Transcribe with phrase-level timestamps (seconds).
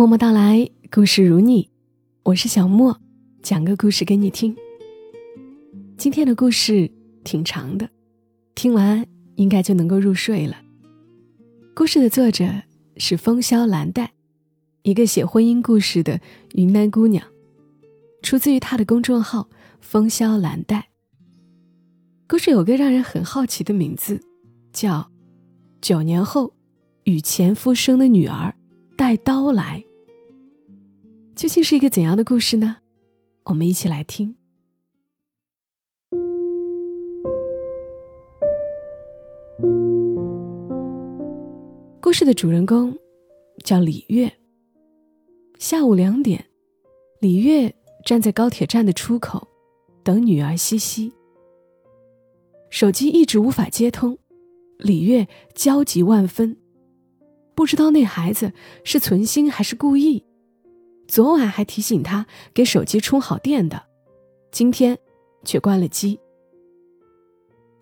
[0.00, 1.68] 默默到来，故事如你，
[2.22, 2.98] 我是小莫，
[3.42, 4.56] 讲个故事给你听。
[5.98, 6.90] 今天的故事
[7.22, 7.86] 挺长的，
[8.54, 10.56] 听完应该就能够入睡了。
[11.74, 12.46] 故事的作者
[12.96, 14.10] 是风萧兰黛，
[14.84, 16.18] 一个写婚姻故事的
[16.54, 17.22] 云南姑娘，
[18.22, 19.50] 出自于她的公众号
[19.82, 20.88] “风萧兰黛”。
[22.26, 24.18] 故事有个让人很好奇的名字，
[24.72, 25.10] 叫
[25.82, 26.54] “九年后
[27.04, 28.54] 与前夫生的女儿
[28.96, 29.84] 带刀来”。
[31.40, 32.76] 究竟是一个怎样的故事呢？
[33.44, 34.36] 我们一起来听。
[42.02, 42.94] 故事的主人公
[43.64, 44.30] 叫李月。
[45.58, 46.44] 下午两点，
[47.20, 49.48] 李月站在高铁站的出口，
[50.04, 51.10] 等女儿西西。
[52.68, 54.18] 手机一直无法接通，
[54.76, 56.58] 李月焦急万分，
[57.54, 58.52] 不知道那孩子
[58.84, 60.26] 是存心还是故意。
[61.10, 63.82] 昨晚还提醒他给手机充好电的，
[64.52, 64.96] 今天
[65.44, 66.20] 却关了机。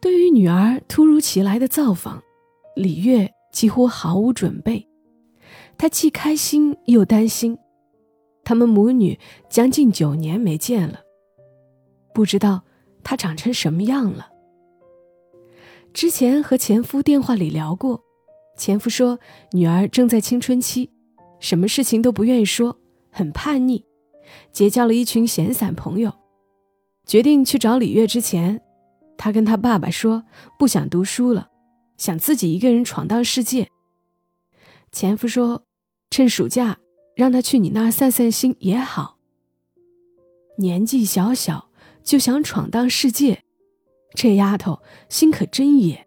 [0.00, 2.22] 对于女儿突如其来的造访，
[2.74, 4.88] 李月几乎毫无准备。
[5.76, 7.58] 她既开心又担心，
[8.44, 9.18] 他们母女
[9.50, 11.00] 将近九年没见了，
[12.14, 12.62] 不知道
[13.04, 14.30] 她长成什么样了。
[15.92, 18.02] 之前和前夫电话里聊过，
[18.56, 19.18] 前夫说
[19.52, 20.90] 女儿正在青春期，
[21.40, 22.74] 什么事情都不愿意说。
[23.18, 23.84] 很叛逆，
[24.52, 26.12] 结交了一群闲散朋友。
[27.04, 28.60] 决定去找李月之前，
[29.16, 30.22] 他跟他爸爸说
[30.56, 31.50] 不想读书了，
[31.96, 33.68] 想自己一个人闯荡世界。
[34.92, 35.64] 前夫说，
[36.10, 36.78] 趁暑假
[37.16, 39.18] 让他去你那儿散散心也好。
[40.58, 41.70] 年纪小小
[42.04, 43.42] 就想闯荡世界，
[44.14, 46.06] 这丫头心可真野。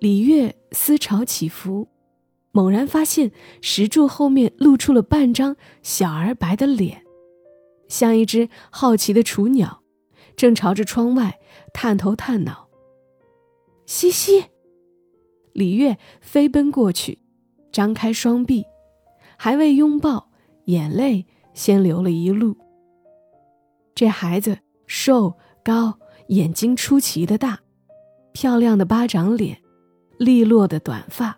[0.00, 1.86] 李月思潮起伏。
[2.58, 7.04] 猛然发现石柱后面露出了半张小而白的脸，
[7.86, 9.84] 像一只好奇的雏鸟，
[10.34, 11.38] 正朝着窗外
[11.72, 12.68] 探头探脑。
[13.86, 14.46] 西西，
[15.52, 17.20] 李月飞奔过去，
[17.70, 18.64] 张开双臂，
[19.36, 20.28] 还未拥抱，
[20.64, 21.24] 眼泪
[21.54, 22.56] 先流了一路。
[23.94, 25.96] 这孩子瘦高，
[26.30, 27.60] 眼睛出奇的大，
[28.32, 29.62] 漂亮的巴掌脸，
[30.18, 31.37] 利落的短发。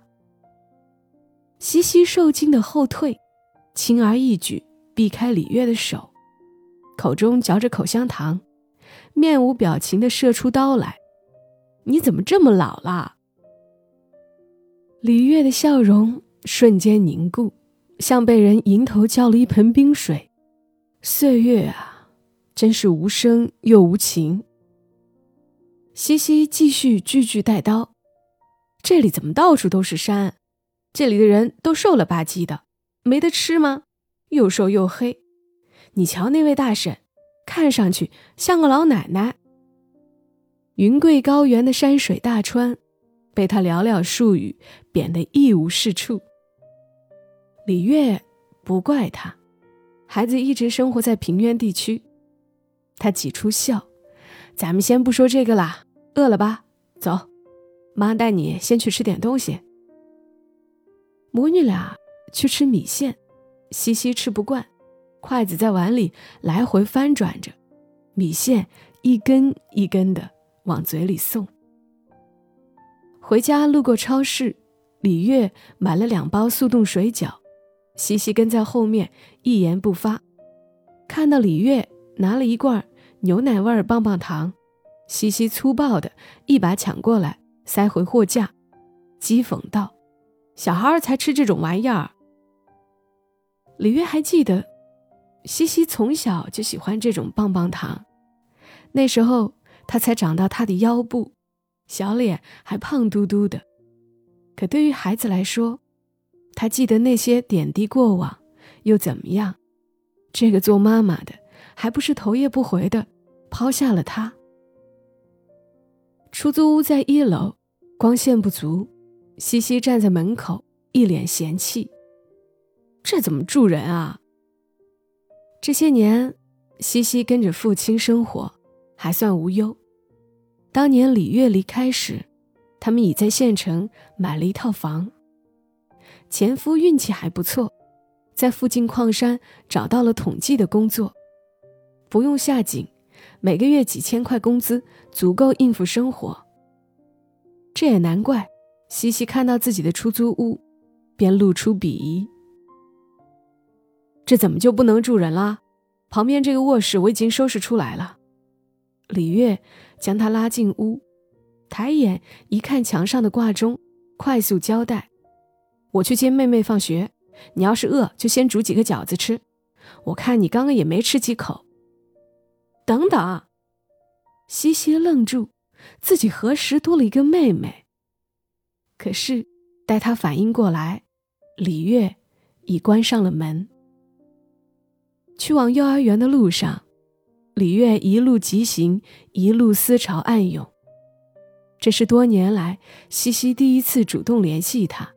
[1.60, 3.20] 西西受惊的后退，
[3.74, 6.10] 轻而易举避开李月的手，
[6.96, 8.40] 口中嚼着口香糖，
[9.12, 10.96] 面无表情的射出刀来。
[11.84, 13.16] 你怎么这么老啦？
[15.02, 17.52] 李月的笑容瞬间凝固，
[17.98, 20.30] 像被人迎头浇了一盆冰水。
[21.02, 22.08] 岁月啊，
[22.54, 24.44] 真是无声又无情。
[25.92, 27.92] 西西继续句句带刀，
[28.82, 30.36] 这里怎么到处都是山？
[30.92, 32.62] 这里的人都瘦了吧唧的，
[33.04, 33.84] 没得吃吗？
[34.30, 35.20] 又瘦又黑。
[35.94, 36.98] 你瞧那位大婶，
[37.46, 39.36] 看上去像个老奶奶。
[40.74, 42.76] 云贵高原的山水大川，
[43.34, 44.58] 被他寥寥数语
[44.92, 46.20] 贬得一无是处。
[47.66, 48.20] 李月
[48.64, 49.36] 不怪他，
[50.06, 52.02] 孩子一直生活在平原地区。
[52.98, 53.86] 他挤出笑
[54.56, 55.84] ：“咱们先不说这个啦，
[56.14, 56.64] 饿了吧？
[56.98, 57.28] 走，
[57.94, 59.60] 妈带你先去吃点东西。”
[61.32, 61.94] 母女俩
[62.32, 63.16] 去吃米线，
[63.70, 64.66] 西西吃不惯，
[65.20, 67.52] 筷子在碗里来回翻转着，
[68.14, 68.66] 米线
[69.02, 70.30] 一根一根的
[70.64, 71.46] 往嘴里送。
[73.20, 74.56] 回家路过超市，
[75.00, 77.30] 李月买了两包速冻水饺，
[77.94, 79.10] 西西跟在后面
[79.42, 80.20] 一言不发。
[81.06, 82.84] 看到李月拿了一罐
[83.20, 84.52] 牛奶味棒棒糖，
[85.06, 86.10] 西西粗暴的
[86.46, 88.50] 一把抢过来塞回货架，
[89.20, 89.94] 讥讽道。
[90.54, 92.10] 小孩儿才吃这种玩意儿。
[93.78, 94.66] 李月还记得，
[95.44, 98.04] 西西从小就喜欢这种棒棒糖，
[98.92, 99.54] 那时候
[99.86, 101.32] 他才长到他的腰部，
[101.86, 103.62] 小脸还胖嘟嘟的。
[104.54, 105.80] 可对于孩子来说，
[106.54, 108.38] 他记得那些点滴过往，
[108.82, 109.54] 又怎么样？
[110.32, 111.32] 这个做妈妈的
[111.74, 113.06] 还不是头也不回的
[113.50, 114.34] 抛下了他？
[116.30, 117.56] 出租屋在一楼，
[117.98, 118.88] 光线不足。
[119.40, 121.90] 西西站在门口，一脸嫌弃
[123.02, 124.20] ：“这怎么住人啊？”
[125.62, 126.34] 这些年，
[126.78, 128.52] 西西跟着父亲生活，
[128.94, 129.74] 还算无忧。
[130.70, 132.26] 当年李月离开时，
[132.78, 133.88] 他们已在县城
[134.18, 135.10] 买了一套房。
[136.28, 137.72] 前夫运气还不错，
[138.34, 139.40] 在附近矿山
[139.70, 141.14] 找到了统计的工作，
[142.10, 142.86] 不用下井，
[143.40, 146.46] 每个月几千块工资足够应付生活。
[147.72, 148.46] 这也难怪。
[148.90, 150.60] 西西看到自己的出租屋，
[151.16, 152.28] 便露出鄙夷。
[154.26, 155.60] 这怎么就不能住人了？
[156.10, 158.18] 旁边这个卧室我已经收拾出来了。
[159.08, 159.62] 李月
[160.00, 161.00] 将他拉进屋，
[161.68, 163.78] 抬眼一看墙上的挂钟，
[164.16, 165.08] 快速交代
[165.94, 167.10] ：“我去接妹妹放学，
[167.54, 169.40] 你要是饿就先煮几个饺子吃。
[170.06, 171.64] 我看你刚刚也没吃几口。”
[172.84, 173.42] 等等，
[174.48, 175.50] 西西愣住，
[176.00, 177.86] 自己何时多了一个妹妹？
[179.00, 179.46] 可是
[179.86, 181.04] 待他反应过来，
[181.56, 182.16] 李月
[182.66, 183.66] 已关上了门。
[185.38, 186.82] 去往幼儿园的路上，
[187.54, 189.00] 李月一路疾行，
[189.32, 190.70] 一路思潮暗涌。
[191.78, 195.14] 这是多年来西西第一次主动联系他。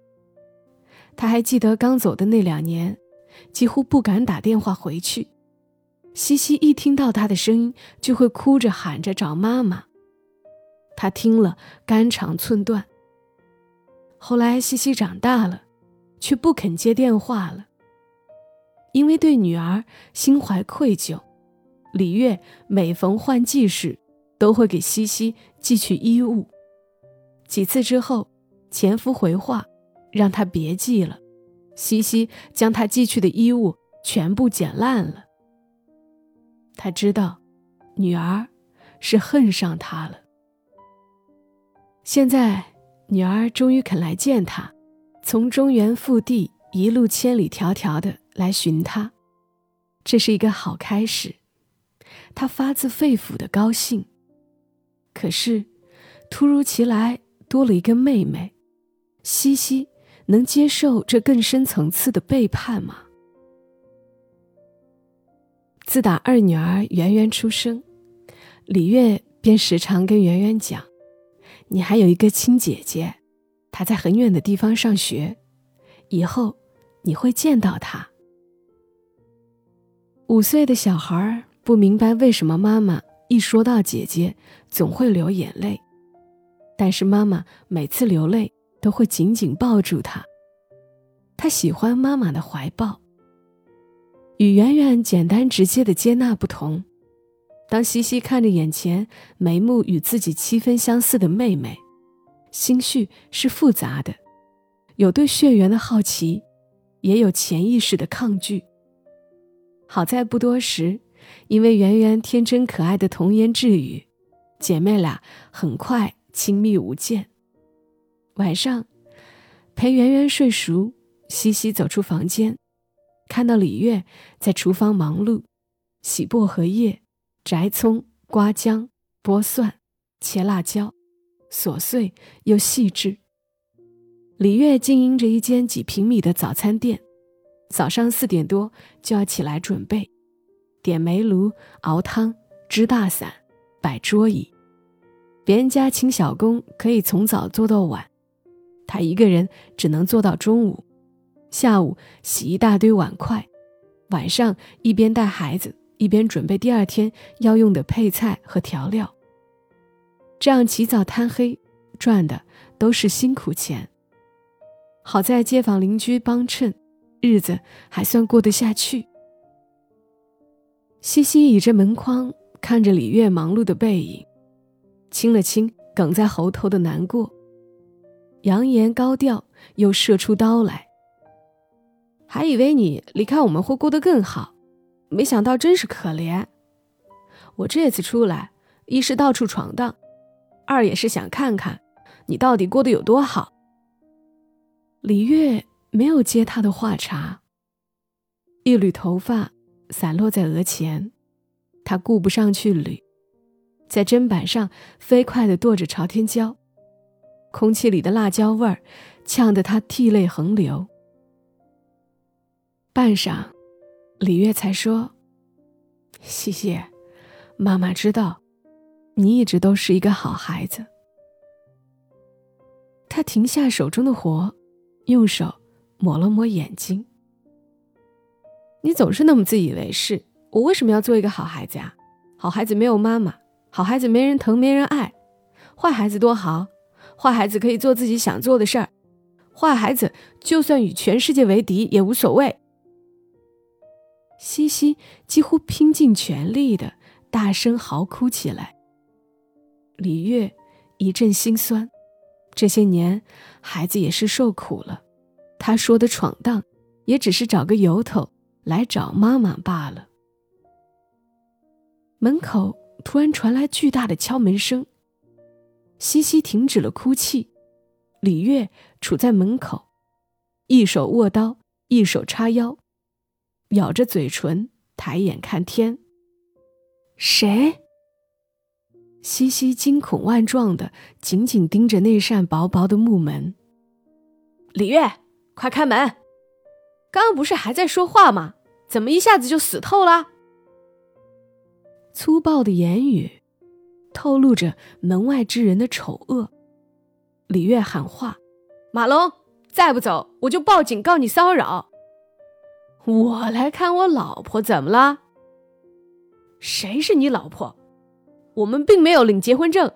[1.18, 2.97] 他还记得刚走的那两年，
[3.51, 5.27] 几乎不敢打电话回去。
[6.13, 9.83] 西西一听到他的声音，就会哭着喊着找妈妈。
[10.95, 12.85] 他听了肝肠寸断。
[14.25, 15.63] 后来西西长大了，
[16.21, 17.65] 却不肯接电话了。
[18.93, 19.83] 因为对女儿
[20.13, 21.19] 心怀愧疚，
[21.91, 22.39] 李月
[22.69, 23.99] 每逢换季时，
[24.37, 26.47] 都会给西西寄去衣物。
[27.49, 28.29] 几次之后，
[28.71, 29.65] 前夫回话，
[30.09, 31.19] 让她别寄了。
[31.75, 33.75] 西西将他寄去的衣物
[34.05, 35.25] 全部剪烂了。
[36.77, 37.39] 他知道，
[37.97, 38.47] 女儿
[39.01, 40.19] 是恨上他了。
[42.05, 42.63] 现在，
[43.13, 44.74] 女儿终于肯来见他，
[45.24, 48.18] 从中原腹地一路千里迢迢的。
[48.36, 49.12] 来寻他，
[50.04, 51.36] 这是一个好开始，
[52.33, 54.07] 他发自肺腑的高兴。
[55.13, 55.65] 可是，
[56.31, 58.56] 突如其来多了一个妹妹，
[59.21, 59.88] 西西
[60.25, 63.04] 能接受这更深层次的背叛吗？
[65.86, 67.83] 自打二女儿圆圆出生，
[68.66, 70.83] 李月便时常跟圆圆讲
[71.73, 73.15] ：“你还有一个亲姐姐，
[73.71, 75.35] 她在很远的地方上学，
[76.09, 76.55] 以后
[77.01, 78.07] 你会见到她。”
[80.29, 84.35] 五岁的小孩不明白为什么妈妈一说到姐姐
[84.69, 85.81] 总会流眼泪，
[86.77, 90.23] 但是妈妈每次流泪都会紧紧抱住她。
[91.35, 93.01] 他喜欢妈妈的怀抱。
[94.37, 96.83] 与圆圆简单直接的接纳不同，
[97.73, 99.07] 当西西看着眼前
[99.39, 101.75] 眉目与自己七分相似的妹妹，
[102.51, 104.13] 心绪是复杂的，
[104.97, 106.43] 有对血缘的好奇，
[107.01, 108.63] 也有潜意识的抗拒。
[109.87, 110.99] 好在不多时，
[111.47, 114.05] 因为圆圆天真可爱的童言稚语，
[114.59, 117.25] 姐妹俩很快亲密无间。
[118.35, 118.85] 晚上，
[119.73, 120.93] 陪圆圆睡熟，
[121.27, 122.55] 西西走出房间，
[123.27, 124.03] 看到李月
[124.37, 125.41] 在厨房忙碌，
[126.03, 127.01] 洗薄荷叶、
[127.45, 128.90] 摘葱、刮姜、
[129.22, 129.74] 剥蒜、
[130.22, 130.94] 切辣椒，
[131.51, 132.13] 琐碎
[132.45, 133.18] 又细致。
[134.38, 137.01] 李月经营着一间几平米的早餐店。
[137.69, 140.10] 早上四点多就要起来准备，
[140.81, 141.51] 点煤炉、
[141.81, 142.34] 熬汤、
[142.69, 143.34] 支大伞、
[143.81, 144.50] 摆桌椅。
[145.44, 148.10] 别人家请小工可以从早做到晚，
[148.88, 150.86] 他一个人只能做到中午。
[151.51, 153.50] 下午洗一大堆碗筷，
[154.12, 159.13] 晚上一边带孩子一边准备第二天要用的配菜和调料。
[160.39, 161.57] 这样起早贪黑，
[161.97, 162.41] 赚的
[162.77, 163.88] 都是辛苦钱。
[165.03, 166.73] 好在街坊邻居帮衬。
[167.25, 169.07] 日子还算过得下去。
[170.99, 174.25] 西西倚着门框看着李月忙碌的背影，
[175.09, 177.31] 清了清哽在喉头的难过，
[178.42, 180.85] 扬言高调又射出刀来。
[182.28, 184.54] 还以为你离开我们会过得更好，
[185.13, 186.45] 没想到真是可怜。
[187.55, 188.51] 我这次出来，
[188.85, 189.95] 一是到处闯荡，
[190.65, 191.79] 二也是想看看
[192.25, 193.53] 你到底过得有多好。
[195.01, 195.63] 李月。
[195.95, 197.41] 没有接他的话茬，
[198.63, 199.51] 一缕头发
[199.91, 201.11] 散落在额前，
[201.85, 202.99] 他顾不上去捋，
[203.87, 206.57] 在砧板上飞快地剁着朝天椒，
[207.51, 208.81] 空气里的辣椒味儿
[209.23, 210.87] 呛得他涕泪横流。
[212.91, 213.51] 半晌，
[214.23, 215.11] 李月才说
[216.23, 216.80] ：“西西，
[217.57, 218.39] 妈妈知道，
[219.15, 220.85] 你一直都是一个好孩子。”
[223.09, 224.56] 他停下手中的活，
[225.07, 225.56] 用手。
[225.99, 227.06] 抹了抹眼睛，
[228.81, 230.25] 你总是那么自以为是。
[230.51, 231.94] 我为什么要做一个好孩子呀？
[232.37, 233.35] 好孩子没有妈妈，
[233.69, 235.13] 好孩子没人疼，没人爱。
[235.77, 236.68] 坏孩子多好，
[237.18, 238.89] 坏孩子可以做自己想做的事儿。
[239.56, 240.11] 坏孩子
[240.42, 242.59] 就算与全世界为敌也无所谓。
[244.44, 246.95] 西西几乎拼尽全力的
[247.31, 248.76] 大声嚎哭起来。
[249.95, 250.54] 李月
[250.97, 251.90] 一阵心酸，
[252.54, 253.21] 这些年
[253.62, 255.02] 孩子也是受苦了。
[255.57, 256.62] 他说的闯荡，
[257.06, 258.33] 也只是找个由头，
[258.66, 260.09] 来找妈妈罢了。
[262.19, 264.85] 门口突然传来巨大的敲门声。
[266.00, 267.50] 西西停止了哭泣，
[268.19, 268.69] 李月
[269.00, 269.85] 杵在门口，
[270.68, 272.78] 一手握刀，一手叉腰，
[273.73, 275.97] 咬着嘴唇，抬眼看天。
[277.18, 277.80] 谁？
[279.21, 283.56] 西西惊恐万状的紧紧盯着那扇薄薄的木门。
[284.73, 285.13] 李月，
[285.56, 285.97] 快开门！
[287.11, 288.56] 刚刚不是还在说话吗？
[288.89, 290.27] 怎么一下子就死透了？
[292.13, 293.42] 粗暴的言语。
[294.13, 296.51] 透露着门外之人的丑恶。
[297.47, 298.37] 李月喊话
[298.94, 299.31] ：“马龙，
[299.71, 301.89] 再不走，我就报警告你骚扰。”
[303.06, 305.19] 我来看我老婆怎么了？
[306.60, 307.76] 谁是你老婆？
[308.54, 309.92] 我们并没有领结婚证。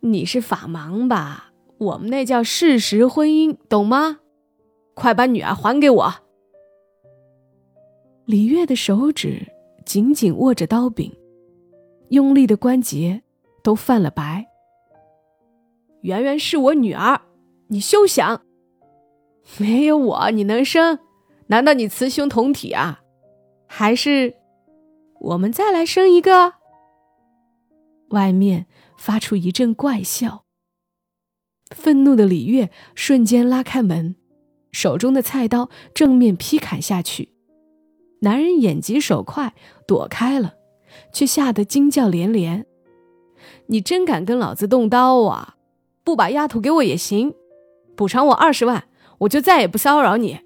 [0.00, 1.52] 你是法盲吧？
[1.78, 4.18] 我们那叫事实婚姻，懂吗？
[4.94, 6.12] 快把女儿还给我！
[8.26, 9.46] 李月的手指
[9.84, 11.10] 紧紧握着刀柄。
[12.10, 13.22] 用力的关节
[13.62, 14.46] 都泛了白。
[16.02, 17.20] 圆圆是我女儿，
[17.68, 18.42] 你休想！
[19.58, 20.98] 没有我你能生？
[21.48, 23.00] 难道你雌雄同体啊？
[23.66, 24.34] 还是
[25.20, 26.54] 我们再来生一个？
[28.10, 30.44] 外面发出一阵怪笑。
[31.74, 34.16] 愤怒的李月瞬间拉开门，
[34.72, 37.34] 手中的菜刀正面劈砍下去。
[38.20, 39.54] 男人眼疾手快，
[39.86, 40.54] 躲开了。
[41.12, 42.64] 却吓得惊叫连连。
[43.66, 45.56] 你真敢跟老子动刀啊！
[46.02, 47.34] 不把丫头给我也行，
[47.94, 48.88] 补偿我二十万，
[49.18, 50.40] 我就再也不骚扰你。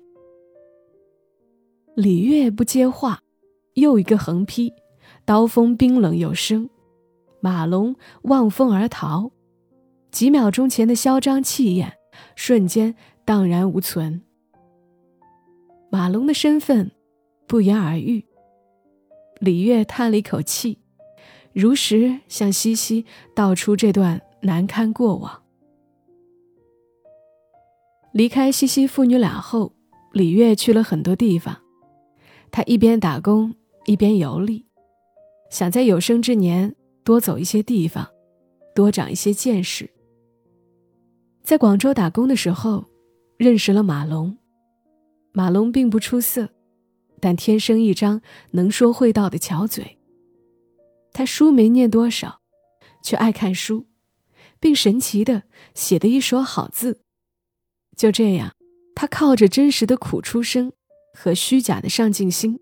[2.00, 3.21] 李月不接话，
[3.75, 4.73] 又一个横劈，
[5.26, 6.71] 刀锋冰冷有声。
[7.42, 9.33] 马龙望风而逃，
[10.11, 11.92] 几秒钟前的嚣张气焰
[12.37, 12.95] 瞬间
[13.26, 14.23] 荡然无存。
[15.90, 16.90] 马龙的身份
[17.47, 18.25] 不言而喻。
[19.38, 20.78] 李月叹了一口气，
[21.52, 23.04] 如实向西西
[23.35, 25.42] 道出这段难堪过往。
[28.14, 29.75] 离开西西父女俩后，
[30.14, 31.54] 李月去了很多地方。
[32.50, 33.54] 他一边打工
[33.87, 34.66] 一边游历，
[35.50, 38.09] 想在有生之年多走一些地方，
[38.75, 39.90] 多长一些见识。
[41.42, 42.85] 在广州打工的时候，
[43.37, 44.37] 认识了马龙。
[45.33, 46.50] 马龙并不出色。
[47.23, 49.99] 但天生一张能说会道的巧嘴。
[51.12, 52.40] 他书没念多少，
[53.02, 53.85] 却爱看书，
[54.59, 55.42] 并神奇的
[55.75, 57.02] 写得一手好字。
[57.95, 58.54] 就这样，
[58.95, 60.73] 他靠着真实的苦出生
[61.12, 62.59] 和虚假的上进心，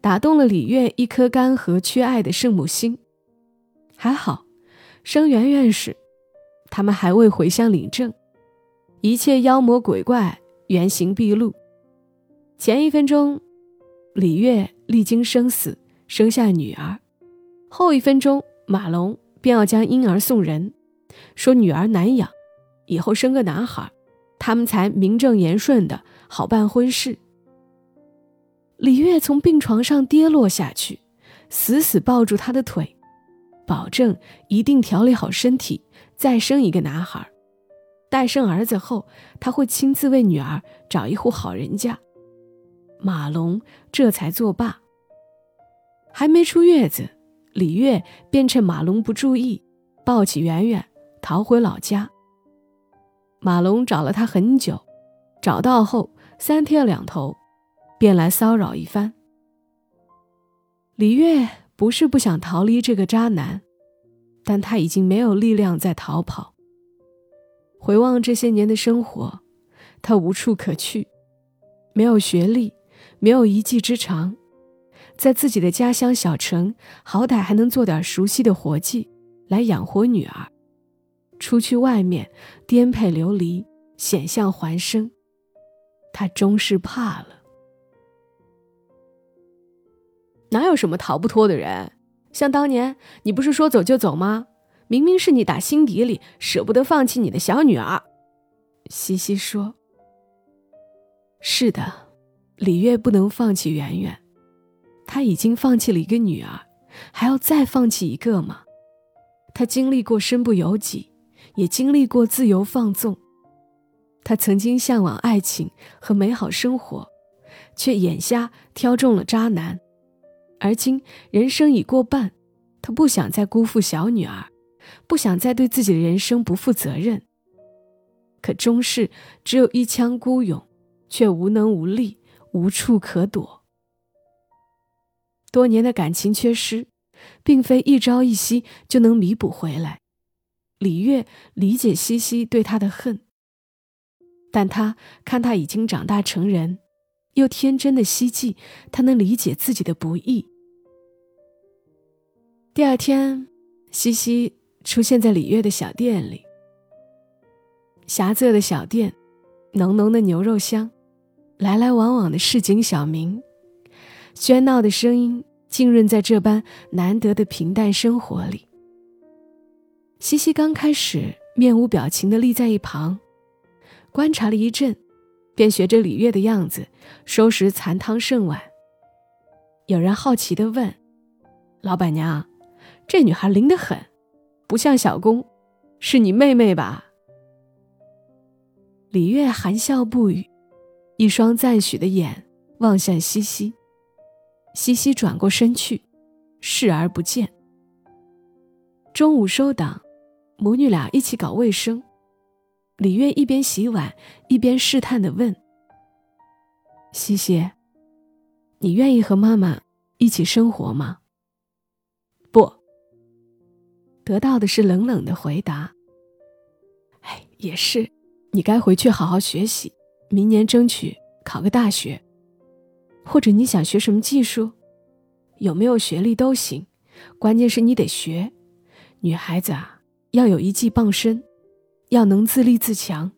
[0.00, 2.98] 打动了李月一颗干涸缺爱的圣母心。
[3.96, 4.44] 还好，
[5.04, 5.96] 生圆圆时，
[6.70, 8.12] 他们还未回乡领证，
[9.00, 11.52] 一切妖魔鬼怪原形毕露。
[12.58, 13.40] 前一分钟。
[14.14, 17.00] 李月历经生死生下女儿，
[17.70, 20.74] 后一分钟马龙便要将婴儿送人，
[21.34, 22.28] 说女儿难养，
[22.84, 23.90] 以后生个男孩，
[24.38, 27.16] 他们才名正言顺的好办婚事。
[28.82, 30.98] 李月从病床上跌落下去，
[31.50, 32.96] 死死抱住他的腿，
[33.64, 34.16] 保证
[34.48, 35.80] 一定调理好身体，
[36.16, 37.24] 再生一个男孩。
[38.10, 39.06] 待生儿子后，
[39.38, 40.60] 他会亲自为女儿
[40.90, 41.96] 找一户好人家。
[42.98, 43.60] 马龙
[43.92, 44.80] 这才作罢。
[46.12, 47.08] 还没出月子，
[47.52, 49.62] 李月便趁马龙不注意，
[50.04, 50.84] 抱起圆圆
[51.20, 52.10] 逃回老家。
[53.38, 54.80] 马龙找了他很久，
[55.40, 56.10] 找到后
[56.40, 57.36] 三天两头，
[58.02, 59.14] 便来骚扰一番。
[60.96, 63.62] 李月不是不想逃离这个渣男，
[64.42, 66.52] 但他已经没有力量再逃跑。
[67.78, 69.38] 回望这些年的生活，
[70.02, 71.06] 他无处可去，
[71.92, 72.72] 没有学历。
[73.20, 74.36] 没有一技之长，
[75.16, 79.08] 在自己的家乡小城，好歹还能做点熟悉的活计
[79.46, 80.48] 来养活女儿。
[81.38, 82.28] 出去外面
[82.66, 83.64] 颠沛流离，
[83.96, 85.12] 险象环生，
[86.12, 87.41] 他终是怕了。
[90.52, 91.92] 哪有什么逃不脱的人？
[92.32, 94.46] 像当年你不是说走就走吗？
[94.86, 98.02] 明明是你打心底里舍不得放弃你的小女儿。
[98.90, 99.74] 西西说
[101.40, 101.92] ：“是的。”
[102.56, 104.16] 李月不能放弃圆圆，
[105.04, 106.60] 他已经放弃了一个女儿，
[107.10, 108.60] 还要再放弃一个吗？
[109.52, 111.10] 他经历过身不由己，
[111.56, 113.16] 也经历过自由放纵。
[114.22, 117.08] 他曾经向往爱情和美好生活，
[117.74, 119.80] 却眼瞎挑中了渣男。
[120.62, 122.32] 而今人生已过半，
[122.80, 124.46] 他不想再辜负小女儿，
[125.06, 127.22] 不想再对自己的人生不负责任。
[128.40, 129.10] 可终是
[129.44, 130.66] 只有一腔孤勇，
[131.08, 132.18] 却无能无力。
[132.54, 133.62] 无处可躲。
[135.50, 136.86] 多年的感情缺失，
[137.42, 140.00] 并非一朝一夕就能弥补回来。
[140.78, 143.20] 李月理解西西对他的恨，
[144.52, 146.78] 但他看他已经长大成人，
[147.32, 148.54] 又天真的希冀
[148.90, 150.51] 他能理解自己的不易。
[152.74, 153.48] 第二天，
[153.90, 156.42] 西西出现在李月的小店里。
[158.06, 159.12] 狭窄的小店，
[159.74, 160.90] 浓浓的牛肉香，
[161.58, 163.42] 来来往往的市井小民，
[164.34, 168.66] 喧闹的声音浸润在这般难得的平淡生活里。
[170.18, 173.20] 西西刚开始面无表情地立在一旁，
[174.10, 174.96] 观察了一阵，
[175.54, 176.88] 便学着李月的样子
[177.26, 178.58] 收拾残汤剩碗。
[179.88, 180.94] 有人好奇地问
[181.82, 182.46] ：“老板娘，
[183.12, 183.98] 这女孩灵得很，
[184.66, 185.46] 不像小工，
[185.98, 187.04] 是你妹妹吧？”
[189.12, 190.48] 李月含笑不语，
[191.18, 192.46] 一双赞许的眼
[192.78, 193.74] 望向西西。
[194.72, 196.00] 西西转过身去，
[196.62, 197.52] 视而不见。
[199.12, 200.00] 中午收档。
[200.56, 202.02] 母女俩一起搞卫生，
[202.96, 204.14] 李月一边洗碗
[204.48, 205.54] 一边试探的问
[207.12, 207.72] ：“西西，
[208.78, 209.82] 你愿意和妈妈
[210.16, 211.18] 一起生活吗
[214.24, 215.92] ？”“得到的是冷冷的回答。
[217.22, 218.10] “哎，也是，
[218.52, 219.92] 你该回去好好学习，
[220.30, 222.20] 明年争取考个大学。
[223.24, 224.72] 或者你想学什么技术，
[225.58, 226.86] 有没有学历都行，
[227.38, 228.52] 关键是你得学。
[229.20, 229.98] 女孩子啊。”
[230.32, 231.44] 要有一技傍身，
[232.08, 233.30] 要能自立自强，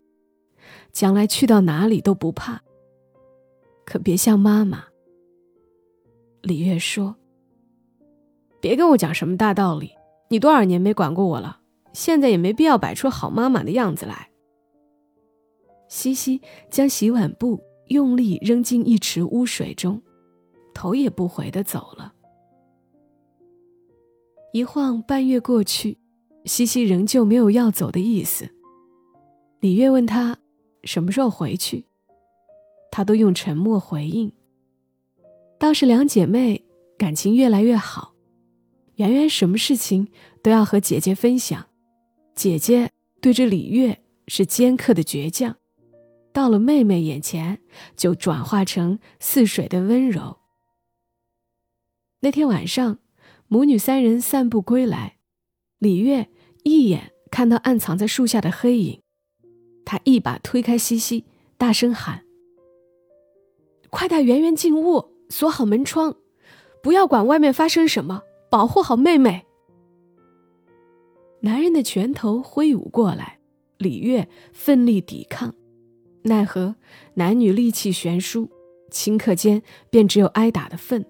[0.93, 2.63] 将来去到哪里都不怕。
[3.85, 4.85] 可别像妈妈。
[6.41, 7.17] 李月说
[8.63, 9.91] ：“别跟我讲什么大道理，
[10.29, 11.61] 你多少年没管过我了，
[11.93, 14.31] 现在也没必要摆出好妈妈的样子来。”
[15.89, 16.41] 西西
[16.71, 20.03] 将洗碗布用力扔进一池污水中，
[20.75, 22.13] 头也不回的走了。
[24.53, 25.99] 一晃半月过去。
[26.47, 28.47] 西西仍旧没有要走的意思。
[29.61, 30.37] 李月问他
[30.83, 31.87] 什么时候回去，
[32.91, 34.31] 他都用沉默回应。
[35.59, 36.63] 倒是两姐妹
[36.99, 38.14] 感情越来越好，
[38.97, 40.09] 圆圆什么事情
[40.43, 41.67] 都要和姐姐分享，
[42.35, 45.57] 姐姐对着李月是尖刻的倔强，
[46.33, 47.61] 到了妹妹眼前
[47.97, 50.39] 就转化成似水的温柔。
[52.21, 52.99] 那天晚上，
[53.49, 55.19] 母女三人散步归来，
[55.79, 56.29] 李月。
[56.67, 59.03] 一眼看到暗藏在树下的黑影，
[59.85, 61.27] 她一把推开西西，
[61.59, 62.25] 大声喊
[63.91, 66.17] ：“快带圆圆进屋，锁好门窗，
[66.83, 68.23] 不要管外面发生什么，
[68.55, 69.45] 保护好妹妹。”
[71.43, 73.41] 男人的拳头挥舞过来，
[73.79, 75.53] 李月奋力抵抗，
[76.23, 76.77] 奈何
[77.15, 78.49] 男女力气悬殊，
[78.93, 81.05] 顷刻间便只有挨打的份。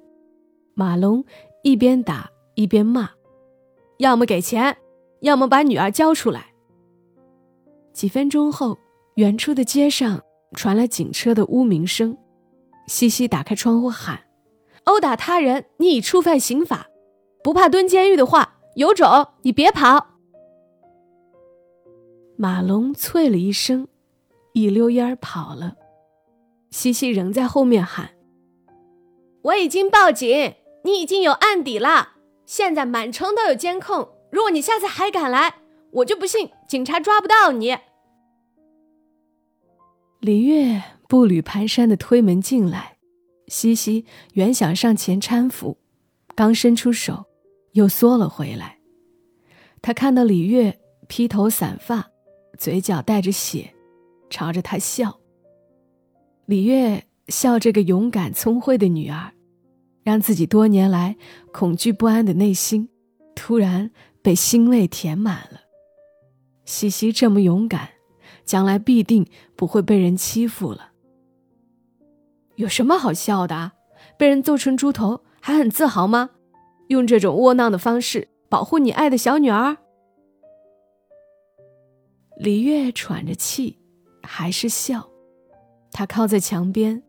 [0.72, 1.22] 马龙
[1.62, 3.10] 一边打一边骂
[4.00, 4.74] ：“要么给钱！”
[5.20, 6.46] 要么把女儿交出来。
[7.92, 8.78] 几分钟后，
[9.16, 10.22] 远处的街上
[10.56, 12.16] 传来警车的呜鸣声。
[12.86, 14.20] 西西打开窗户喊
[14.84, 16.88] ：“殴打他人，你已触犯刑法，
[17.44, 20.16] 不怕蹲监狱的话，有种你别跑。”
[22.36, 23.86] 马龙啐了一声，
[24.54, 25.76] 一溜烟儿跑了。
[26.70, 28.10] 西西仍在后面喊
[29.42, 30.54] ：“我已经报警，
[30.84, 32.14] 你已经有案底了，
[32.46, 35.56] 现在满城都有监控。”如果你下次还敢来，
[35.92, 37.76] 我就不信警察抓不到你。
[40.18, 42.96] 李月步履蹒跚的推门进来，
[43.46, 45.78] 西西原想上前搀扶，
[46.34, 47.26] 刚伸出手，
[47.74, 48.78] 又缩了回来。
[49.80, 52.10] 他看到李月披头散发，
[52.58, 53.72] 嘴角带着血，
[54.28, 55.20] 朝着他笑。
[56.46, 59.32] 李月笑这个勇敢聪慧的女儿，
[60.02, 61.16] 让自己多年来
[61.52, 62.88] 恐惧不安的内心
[63.36, 63.92] 突然。
[64.24, 65.60] 被欣慰填满了。
[66.64, 67.90] 西西这么勇敢，
[68.46, 70.92] 将来必定不会被人欺负了。
[72.54, 73.72] 有什么好笑的？
[74.16, 76.30] 被人揍成猪头还很自豪吗？
[76.94, 79.76] 用这种窝囊的方式保护你爱的小女儿？
[82.38, 83.78] 李月喘着气，
[84.22, 85.10] 还是笑。
[85.92, 87.02] 他靠在墙边，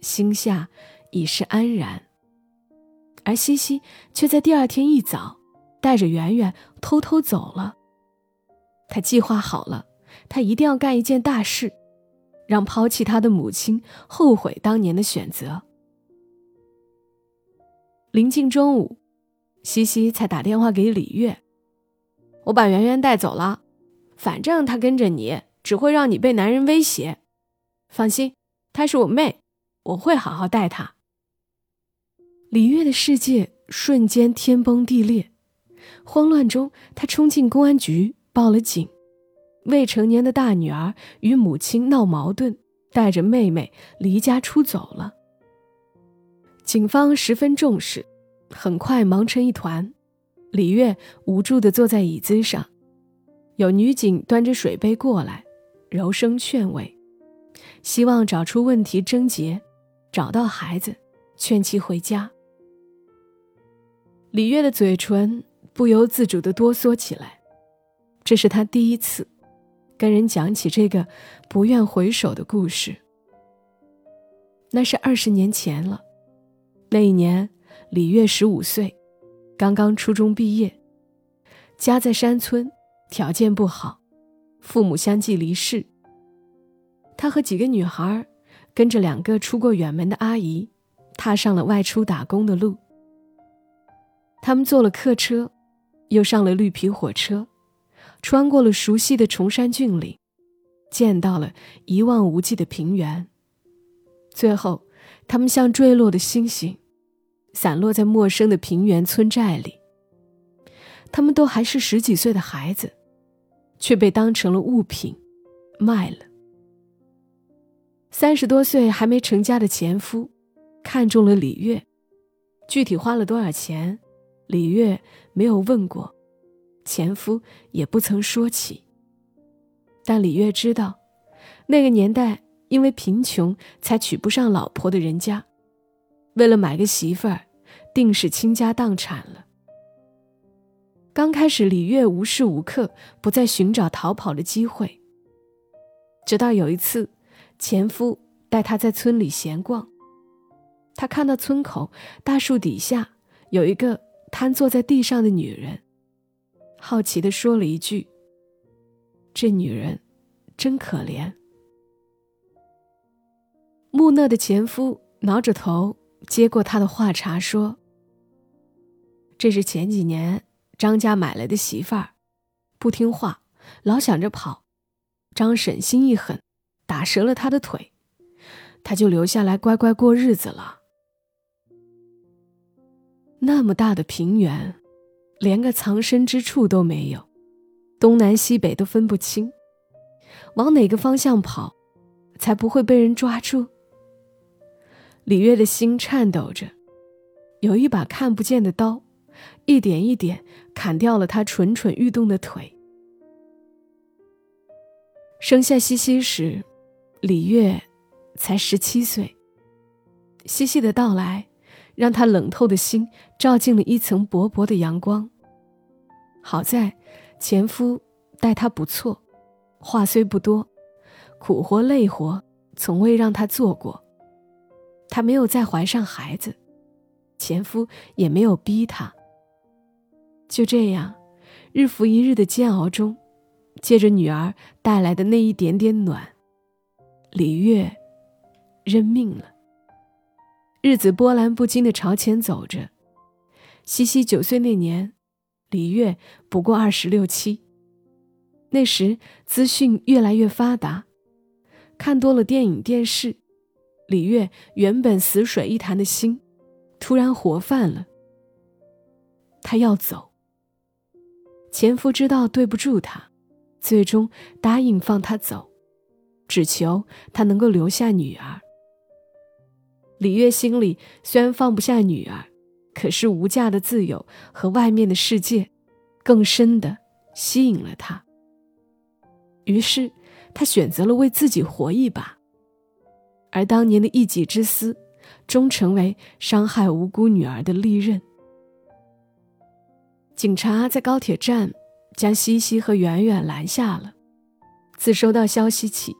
[0.00, 0.68] 心下
[1.10, 2.02] 已是安然。
[3.24, 5.36] 而西西却在第二天一早。
[5.84, 7.76] 带着圆圆偷偷走了。
[8.88, 9.84] 他计划好了，
[10.30, 11.74] 他一定要干一件大事，
[12.48, 15.60] 让抛弃他的母亲后悔当年的选择。
[18.12, 18.96] 临近中午，
[19.64, 21.38] 西西才打电话给李月
[22.44, 23.62] ：“我把圆圆带走了，
[24.14, 27.18] 反正她跟着你，只会让你被男人威胁。
[27.88, 28.34] 放心，
[28.74, 29.40] 她是我妹，
[29.82, 30.94] 我会好好待她。
[32.50, 35.32] 李月的世界瞬间天崩地裂，
[36.04, 38.86] 慌乱中，他冲进公安局报了警。
[39.64, 42.58] 未成年的大女儿与母亲闹矛盾，
[42.92, 45.14] 带着妹妹离家出走了。
[46.64, 48.04] 警方十分重视，
[48.54, 49.92] 很快忙成一团。
[50.52, 52.64] 李月无助地坐在椅子上，
[53.56, 55.44] 有女警端着水杯过来，
[55.90, 56.96] 柔声劝慰，
[57.82, 59.60] 希望找出问题症结，
[60.12, 60.94] 找到孩子，
[61.36, 62.30] 劝其回家。
[64.30, 67.40] 李月的嘴唇不由自主地哆嗦起来，
[68.22, 69.26] 这是他第一次。
[69.96, 71.06] 跟人讲起这个
[71.48, 72.96] 不愿回首的故事，
[74.72, 76.00] 那是二十年前了。
[76.90, 77.48] 那一年，
[77.94, 78.92] 李月十五岁，
[79.56, 80.80] 刚刚初中毕业，
[81.78, 82.68] 家在山村，
[83.08, 84.00] 条件不好，
[84.58, 85.86] 父母相继离世。
[87.16, 88.26] 他和几个女孩，
[88.74, 90.68] 跟着两个出过远门的阿姨，
[91.16, 92.76] 踏上了外出打工的路。
[94.42, 95.52] 他们坐了客车，
[96.08, 97.46] 又上了绿皮火车。
[98.22, 100.18] 穿过了熟悉的崇山峻岭，
[100.90, 101.52] 见到了
[101.84, 103.28] 一望无际的平原。
[104.32, 104.82] 最后，
[105.28, 106.76] 他们像坠落的星星，
[107.54, 109.78] 散落在陌生的平原村寨里。
[111.10, 112.92] 他们都还是十几岁的孩子，
[113.78, 115.16] 却被当成了物品，
[115.78, 116.16] 卖了。
[118.10, 120.30] 三十多岁还没成家的前夫，
[120.82, 121.82] 看中了李月，
[122.68, 123.98] 具体花了多少钱，
[124.46, 125.00] 李月
[125.32, 126.14] 没有问过。
[126.84, 127.40] 前夫
[127.70, 128.82] 也不曾说起，
[130.04, 130.98] 但李月知道，
[131.66, 135.44] 那个年代因为贫穷才娶不上老婆的人家，
[136.34, 137.43] 为了买个媳妇儿，
[137.94, 139.46] 定是倾家荡产了。
[141.12, 145.00] 刚开始，李月无时无刻不在寻找逃跑的机会，
[146.26, 147.08] 直到有一次，
[147.58, 149.88] 前夫带她在村里闲逛，
[150.96, 151.92] 他看到村口
[152.24, 153.10] 大树底下
[153.50, 154.00] 有一个
[154.32, 155.80] 瘫坐在地上的女人。
[156.80, 158.08] 好奇的说了一句
[159.32, 160.00] ：“这女人
[160.56, 161.32] 真可怜。”
[163.92, 167.76] 木讷的前夫挠着头接过他的话茬说
[169.38, 170.44] ：“这是前几年
[170.78, 172.10] 张家买来的媳妇儿，
[172.78, 173.42] 不听话，
[173.82, 174.64] 老想着跑。
[175.34, 176.40] 张婶心一狠，
[176.86, 177.92] 打折了他的腿，
[178.82, 180.78] 他就留下来乖乖过日子了。
[183.40, 184.76] 那么大的平原。”
[185.40, 187.28] 连个藏身之处都没有，
[188.00, 189.52] 东南西北都分不清，
[190.54, 191.74] 往哪个方向跑，
[192.38, 193.66] 才不会被人抓住？
[195.24, 196.70] 李月的心颤抖着，
[197.60, 199.02] 有一把看不见的刀，
[199.66, 202.76] 一点一点砍掉了他蠢蠢欲动的腿。
[205.40, 206.64] 生下西西时，
[207.20, 207.82] 李月
[208.36, 209.36] 才十七岁。
[210.46, 211.46] 西西的到来。
[211.96, 215.30] 让他冷透的心照进了一层薄薄的阳光。
[216.42, 216.92] 好在
[217.38, 218.02] 前夫
[218.40, 219.22] 待他不错，
[219.78, 220.68] 话虽不多，
[221.38, 222.42] 苦活累活
[222.74, 224.02] 从未让他做过。
[225.08, 226.56] 他没有再怀上孩子，
[227.38, 229.14] 前夫也没有逼他。
[230.48, 231.14] 就这样，
[231.72, 233.16] 日复一日的煎熬中，
[233.82, 236.28] 借着女儿带来的那一点点暖，
[237.32, 237.96] 李月
[238.84, 239.52] 认命了。
[240.82, 242.90] 日子波澜不惊地朝前走着。
[243.84, 245.14] 西西九岁那年，
[245.70, 246.16] 李月
[246.48, 247.62] 不过二十六七。
[248.70, 251.04] 那时资讯越来越发达，
[251.96, 253.36] 看多了电影电视，
[254.08, 256.40] 李月原本死水一潭的心，
[257.00, 258.06] 突然活泛了。
[259.62, 260.33] 他要走。
[261.74, 263.20] 前夫知道对不住他，
[263.80, 265.68] 最终答应放他走，
[266.46, 268.60] 只求他能够留下女儿。
[270.18, 272.44] 李月心里虽然放不下女儿，
[272.94, 275.68] 可是无价的自由和外面的世界，
[276.22, 276.96] 更深的
[277.34, 278.24] 吸引了他。
[279.64, 280.12] 于是，
[280.54, 282.38] 他选择了为自己活一把。
[283.50, 284.96] 而当年的一己之私，
[285.48, 288.22] 终成为伤害无辜女儿的利刃。
[290.36, 291.72] 警察在高铁站
[292.16, 294.12] 将西西和圆圆拦下了。
[294.96, 296.14] 自收到消息起，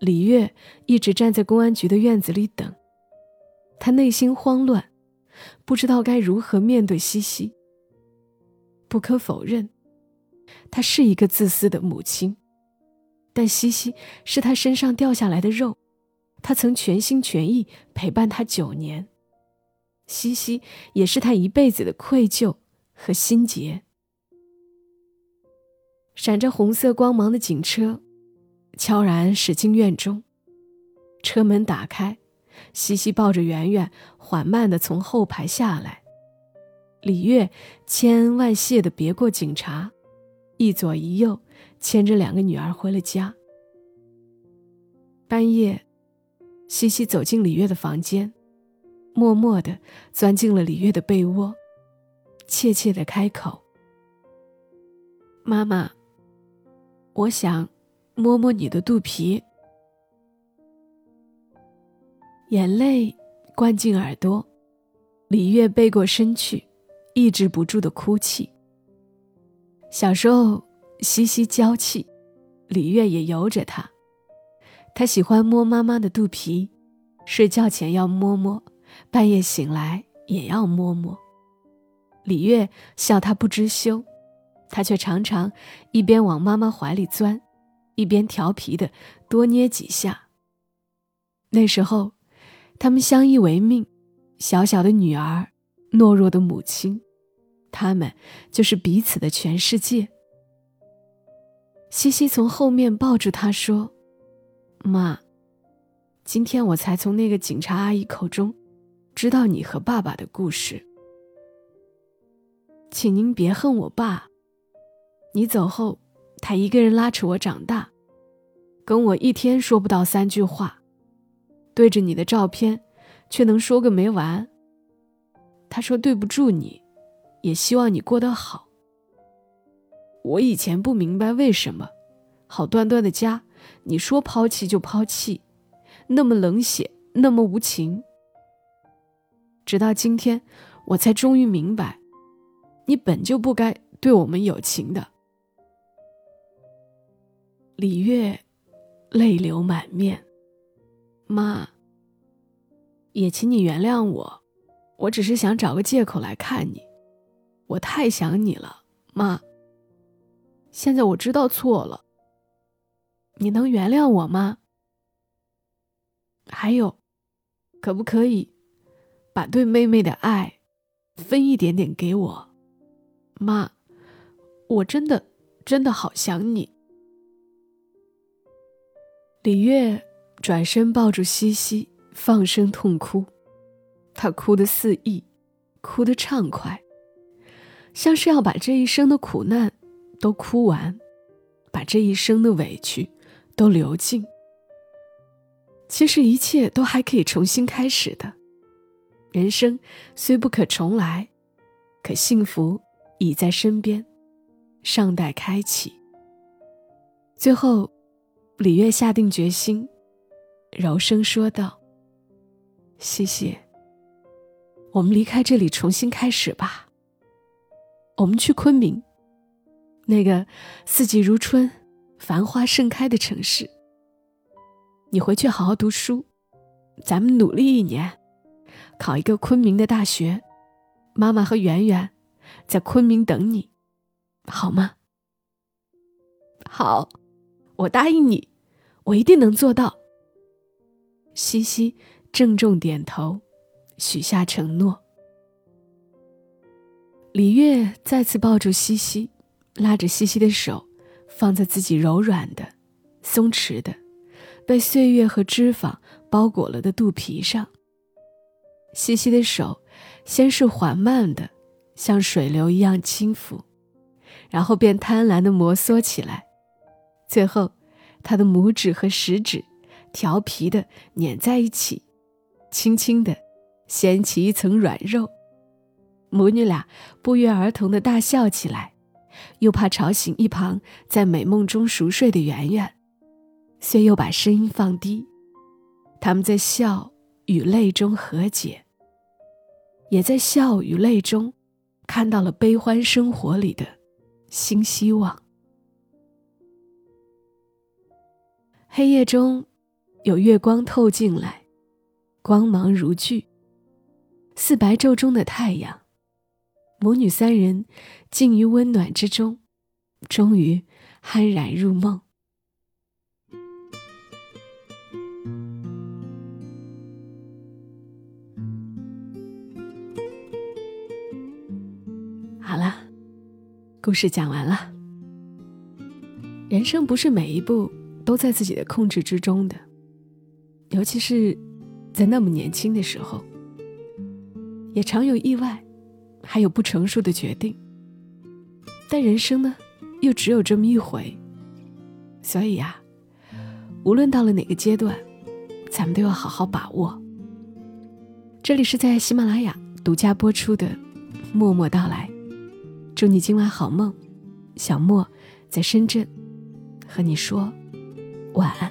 [0.00, 0.54] 李月
[0.86, 2.74] 一直站在公安局的院子里等。
[3.78, 4.90] 他内心慌乱，
[5.64, 7.52] 不知道该如何面对西西。
[8.88, 9.68] 不可否认，
[10.70, 12.36] 她是一个自私的母亲，
[13.32, 13.94] 但西西
[14.24, 15.76] 是他身上掉下来的肉，
[16.42, 19.06] 他曾全心全意陪伴他九年。
[20.06, 20.60] 西西
[20.92, 22.56] 也是他一辈子的愧疚
[23.02, 23.82] 和心结。
[26.14, 28.02] 闪着红色光芒的警车，
[28.76, 30.22] 悄然驶进院中，
[31.22, 32.18] 车门打开。
[32.74, 36.02] 西西抱着圆圆，缓慢的从后排下来。
[37.00, 37.48] 李月
[37.86, 39.90] 千恩万谢的别过警察，
[40.58, 41.40] 一左一右
[41.78, 43.34] 牵着两个女儿回了家。
[45.26, 45.86] 半夜，
[46.68, 48.34] 西西走进李月的房间，
[49.14, 49.78] 默默的
[50.12, 51.54] 钻进了李月的被窝，
[52.50, 53.62] 怯怯的开口
[55.46, 55.88] ：“妈妈，
[57.12, 57.66] 我想
[58.16, 59.40] 摸摸你的肚皮。”
[62.50, 63.16] 眼泪
[63.54, 64.44] 灌进耳朵，
[65.28, 66.62] 李月背过身去，
[67.14, 68.50] 抑制不住的哭泣。
[69.92, 70.60] 小时候，
[70.98, 72.04] 西西娇气，
[72.66, 73.88] 李月也由着她。
[74.92, 76.68] 她喜欢摸妈妈的肚皮，
[77.24, 78.60] 睡觉前要摸摸，
[79.08, 81.16] 半夜醒来也要摸摸。
[82.30, 84.04] 李月笑她不知羞，
[84.70, 85.52] 她却常常
[85.92, 87.40] 一边往妈妈怀里钻，
[87.96, 88.90] 一边调皮的
[89.28, 90.28] 多捏几下。
[91.50, 92.12] 那时候。
[92.82, 93.84] 他们相依为命，
[94.38, 95.48] 小小的女儿，
[95.92, 96.98] 懦弱的母亲，
[97.70, 98.10] 他们
[98.50, 100.08] 就是彼此的全世界。
[101.90, 103.92] 西西从后面抱住他说
[104.82, 105.20] ：“妈，
[106.24, 108.54] 今天我才从那个警察阿姨口中
[109.14, 110.82] 知道你和爸爸的故事，
[112.90, 114.26] 请您别恨我爸。
[115.32, 115.98] 你走后，
[116.38, 117.88] 他一个人拉扯我长大，
[118.84, 120.78] 跟我一天说不到三句话。”
[121.72, 122.82] 对着你的照片，
[123.30, 124.46] 却能说个没完。
[125.70, 126.82] 他说对不住你，
[127.42, 128.66] 也希望你过得好。
[130.24, 131.88] 我以前不明白为什么，
[132.48, 133.42] 好端端的家，
[133.84, 135.40] 你说抛弃就抛弃，
[136.08, 138.02] 那么冷血，那么无情。
[139.64, 140.42] 直到今天，
[140.88, 141.99] 我才终于明白，
[142.90, 145.06] 你本就不该对我们有情的。
[147.76, 148.40] 李月
[149.10, 150.26] 泪流满面。
[151.28, 151.68] 妈，
[153.12, 154.42] 也请你原谅我，
[154.98, 156.82] 我只是想找个借口来看你，
[157.68, 158.82] 我太想你了，
[159.14, 159.40] 妈。
[160.72, 162.04] 现在我知道错了，
[163.36, 164.58] 你能原谅我吗？
[166.48, 166.98] 还有，
[167.80, 168.52] 可不可以
[169.32, 170.58] 把对妹妹的爱
[171.14, 172.49] 分一点点给我，
[173.40, 173.72] 妈？
[174.68, 175.26] 我真的
[175.64, 176.72] 真的好想你，
[179.42, 180.06] 李月。
[180.42, 183.26] 转身抱住西西，放声痛哭。
[184.14, 185.22] 她哭得肆意，
[185.82, 186.82] 哭得畅快，
[187.92, 189.70] 像是要把这一生的苦难
[190.18, 190.98] 都哭完，
[191.70, 193.10] 把这一生的委屈
[193.54, 194.24] 都流尽。
[195.90, 198.32] 其实一切都还可以重新开始的。
[199.32, 199.78] 人生
[200.16, 201.28] 虽不可重来，
[202.02, 202.80] 可幸福
[203.20, 204.04] 已在身边，
[204.82, 205.92] 尚待开启。
[207.36, 207.90] 最后，
[208.56, 209.86] 李月下定决心。
[210.72, 211.78] 柔声说道
[212.98, 213.58] ：“西西，
[214.92, 216.88] 我们离开这里，重新开始吧。
[218.16, 219.02] 我们去昆明，
[220.06, 220.46] 那个
[220.86, 221.70] 四季如春、
[222.18, 223.68] 繁花盛开的城市。
[225.10, 226.24] 你回去好好读书，
[227.04, 228.18] 咱们努力一年，
[228.98, 230.40] 考一个昆明的大学。
[231.14, 232.08] 妈妈和圆圆
[232.66, 233.70] 在昆明等你，
[234.46, 234.92] 好吗？
[236.68, 237.08] 好，
[237.76, 238.48] 我答应你，
[239.04, 239.98] 我一定能做到。”
[241.34, 241.96] 西西
[242.32, 243.40] 郑重点头，
[243.98, 245.00] 许下承诺。
[247.32, 249.30] 李月再次抱住西西，
[249.76, 250.84] 拉着西西的手，
[251.28, 252.68] 放在自己柔软的、
[253.22, 253.94] 松弛的、
[254.66, 255.94] 被岁月和脂肪
[256.28, 257.66] 包裹了的肚皮上。
[258.92, 259.80] 西西的手
[260.24, 261.48] 先是缓慢的，
[262.00, 263.60] 像水流一样轻抚，
[264.48, 266.46] 然后便贪婪的摩挲起来，
[267.28, 267.72] 最后，
[268.22, 269.62] 他的拇指和食指。
[270.10, 270.86] 调皮的
[271.16, 272.02] 粘在一起，
[272.70, 273.36] 轻轻的
[273.86, 275.28] 掀起一层软肉，
[276.30, 276.86] 母女俩
[277.22, 278.94] 不约而同的大笑起来，
[279.58, 282.94] 又怕吵醒一旁在美梦中熟睡的圆圆，
[283.78, 285.26] 遂又把声音放低。
[286.18, 287.12] 他们在笑
[287.44, 288.86] 与泪中和解，
[290.10, 291.52] 也在笑与泪中
[292.10, 293.86] 看到了悲欢生活里的
[294.48, 295.40] 新希望。
[298.88, 299.64] 黑夜中。
[300.24, 301.62] 有月光透进来，
[302.42, 303.46] 光芒如炬，
[304.54, 306.00] 似白昼中的太阳。
[306.98, 307.86] 母女三人
[308.30, 309.60] 浸于温暖之中，
[310.28, 310.84] 终于
[311.24, 312.20] 酣然入梦。
[324.02, 324.90] 故事讲完了。
[326.70, 327.92] 人生不是每一步
[328.24, 329.76] 都在自己的控制之中的。
[330.88, 331.56] 尤其是
[332.10, 333.44] 在那么年轻的时候，
[334.94, 335.84] 也常有意外，
[336.42, 337.76] 还有不成熟的决定。
[339.10, 339.76] 但人生呢，
[340.22, 341.36] 又只有这么一回，
[342.40, 342.96] 所以呀，
[344.02, 345.14] 无论到了哪个阶段，
[345.90, 347.20] 咱们都要好好把握。
[348.62, 350.86] 这里是在喜马拉雅独家播出的
[351.52, 352.30] 《默默到来》，
[353.20, 354.14] 祝你今晚好梦。
[354.76, 355.28] 小莫
[355.68, 356.26] 在深圳
[357.06, 357.70] 和你说
[358.54, 358.90] 晚安。